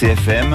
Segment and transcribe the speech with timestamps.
[0.00, 0.50] CFM,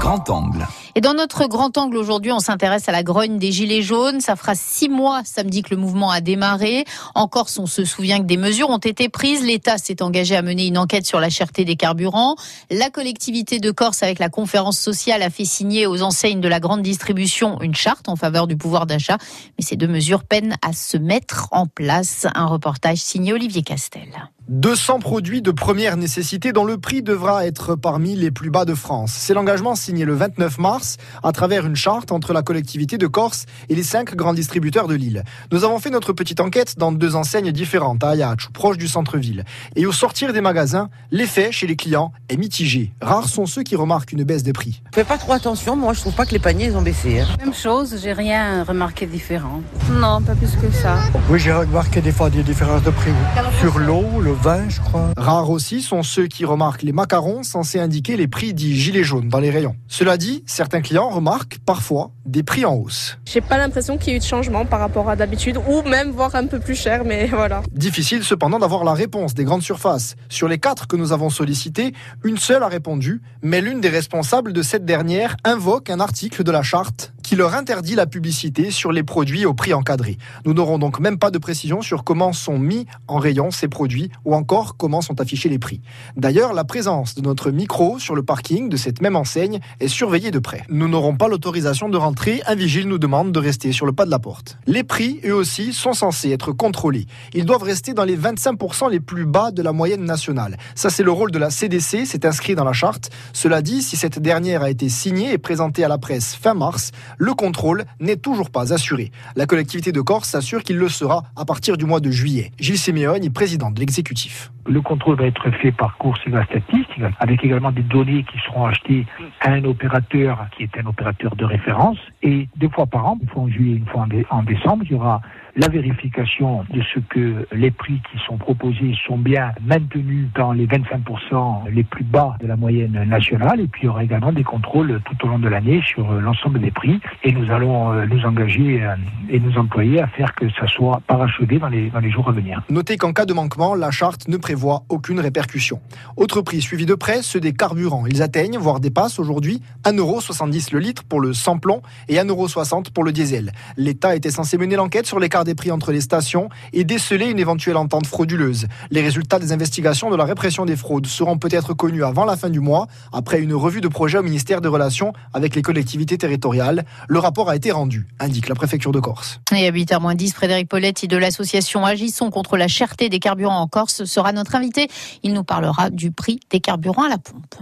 [0.00, 0.66] grand angle.
[0.96, 4.20] Et dans notre grand angle aujourd'hui, on s'intéresse à la grogne des Gilets jaunes.
[4.20, 6.84] Ça fera six mois samedi que le mouvement a démarré.
[7.14, 9.44] En Corse, on se souvient que des mesures ont été prises.
[9.44, 12.34] L'État s'est engagé à mener une enquête sur la cherté des carburants.
[12.70, 16.60] La collectivité de Corse, avec la conférence sociale, a fait signer aux enseignes de la
[16.60, 19.18] grande distribution une charte en faveur du pouvoir d'achat.
[19.58, 22.26] Mais ces deux mesures peinent à se mettre en place.
[22.34, 24.08] Un reportage signé Olivier Castel.
[24.50, 28.74] 200 produits de première nécessité dont le prix devra être parmi les plus bas de
[28.74, 29.12] France.
[29.12, 30.79] C'est l'engagement signé le 29 mars
[31.22, 34.94] à travers une charte entre la collectivité de Corse et les cinq grands distributeurs de
[34.94, 35.24] l'île.
[35.52, 39.44] Nous avons fait notre petite enquête dans deux enseignes différentes, à Ayach, proche du centre-ville.
[39.76, 42.92] Et au sortir des magasins, l'effet chez les clients est mitigé.
[43.00, 44.82] Rares sont ceux qui remarquent une baisse des prix.
[44.94, 47.20] Fais pas trop attention, moi je trouve pas que les paniers ont baissé.
[47.20, 47.28] Hein.
[47.40, 49.62] Même chose, j'ai rien remarqué différent.
[49.90, 50.98] Non, pas plus que ça.
[51.28, 53.10] Oui, j'ai remarqué des fois des différences de prix.
[53.60, 54.34] Sur l'eau, le
[54.68, 55.10] je crois.
[55.16, 59.28] Rares aussi sont ceux qui remarquent les macarons censés indiquer les prix dits gilets jaunes
[59.28, 59.76] dans les rayons.
[59.88, 63.18] Cela dit, certains clients remarquent parfois des prix en hausse.
[63.26, 66.10] J'ai pas l'impression qu'il y ait eu de changement par rapport à d'habitude, ou même
[66.10, 67.62] voir un peu plus cher, mais voilà.
[67.72, 70.14] Difficile cependant d'avoir la réponse des grandes surfaces.
[70.28, 74.52] Sur les quatre que nous avons sollicitées, une seule a répondu, mais l'une des responsables
[74.52, 78.90] de cette dernière invoque un article de la charte qui leur interdit la publicité sur
[78.90, 80.18] les produits au prix encadré.
[80.44, 84.10] Nous n'aurons donc même pas de précision sur comment sont mis en rayon ces produits
[84.24, 85.80] ou encore comment sont affichés les prix.
[86.16, 90.32] D'ailleurs, la présence de notre micro sur le parking de cette même enseigne est surveillée
[90.32, 90.64] de près.
[90.70, 94.06] Nous n'aurons pas l'autorisation de rentrer, un vigile nous demande de rester sur le pas
[94.06, 94.58] de la porte.
[94.66, 97.06] Les prix, eux aussi, sont censés être contrôlés.
[97.32, 100.58] Ils doivent rester dans les 25% les plus bas de la moyenne nationale.
[100.74, 103.10] Ça, c'est le rôle de la CDC, c'est inscrit dans la charte.
[103.32, 106.90] Cela dit, si cette dernière a été signée et présentée à la presse fin mars,
[107.20, 109.12] le contrôle n'est toujours pas assuré.
[109.36, 112.50] La collectivité de Corse s'assure qu'il le sera à partir du mois de juillet.
[112.58, 114.50] Gilles Simeone président de l'exécutif.
[114.66, 118.38] Le contrôle va être fait par course et la statistique, avec également des données qui
[118.46, 119.06] seront achetées
[119.42, 121.98] à un opérateur qui est un opérateur de référence.
[122.22, 124.94] Et deux fois par an, une fois en juillet, une fois en décembre, il y
[124.94, 125.20] aura
[125.56, 130.66] la vérification de ce que les prix qui sont proposés sont bien maintenus dans les
[130.66, 133.60] 25% les plus bas de la moyenne nationale.
[133.60, 136.20] Et puis il y aura également des contrôles tout au long de l'année sur euh,
[136.20, 137.00] l'ensemble des prix.
[137.24, 138.94] Et nous allons euh, nous engager euh,
[139.28, 142.62] et nous employer à faire que ça soit parachevé dans les, les jours à venir.
[142.70, 145.80] Notez qu'en cas de manquement, la charte ne prévoit aucune répercussion.
[146.16, 148.06] Autre prix suivi de près, ceux des carburants.
[148.06, 153.12] Ils atteignent, voire dépassent aujourd'hui 1,70€ le litre pour le sans-plomb et 1,60€ pour le
[153.12, 153.52] diesel.
[153.76, 157.76] L'État était censé mener l'enquête sur des prix entre les stations et déceler une éventuelle
[157.76, 158.66] entente frauduleuse.
[158.90, 162.50] Les résultats des investigations de la répression des fraudes seront peut-être connus avant la fin
[162.50, 166.84] du mois, après une revue de projet au ministère des Relations avec les collectivités territoriales.
[167.08, 169.40] Le rapport a été rendu, indique la préfecture de Corse.
[169.54, 174.04] Et à 8h10, Frédéric Poletti de l'association Agissons contre la cherté des carburants en Corse
[174.04, 174.88] sera notre invité.
[175.22, 177.56] Il nous parlera du prix des carburants à la pompe.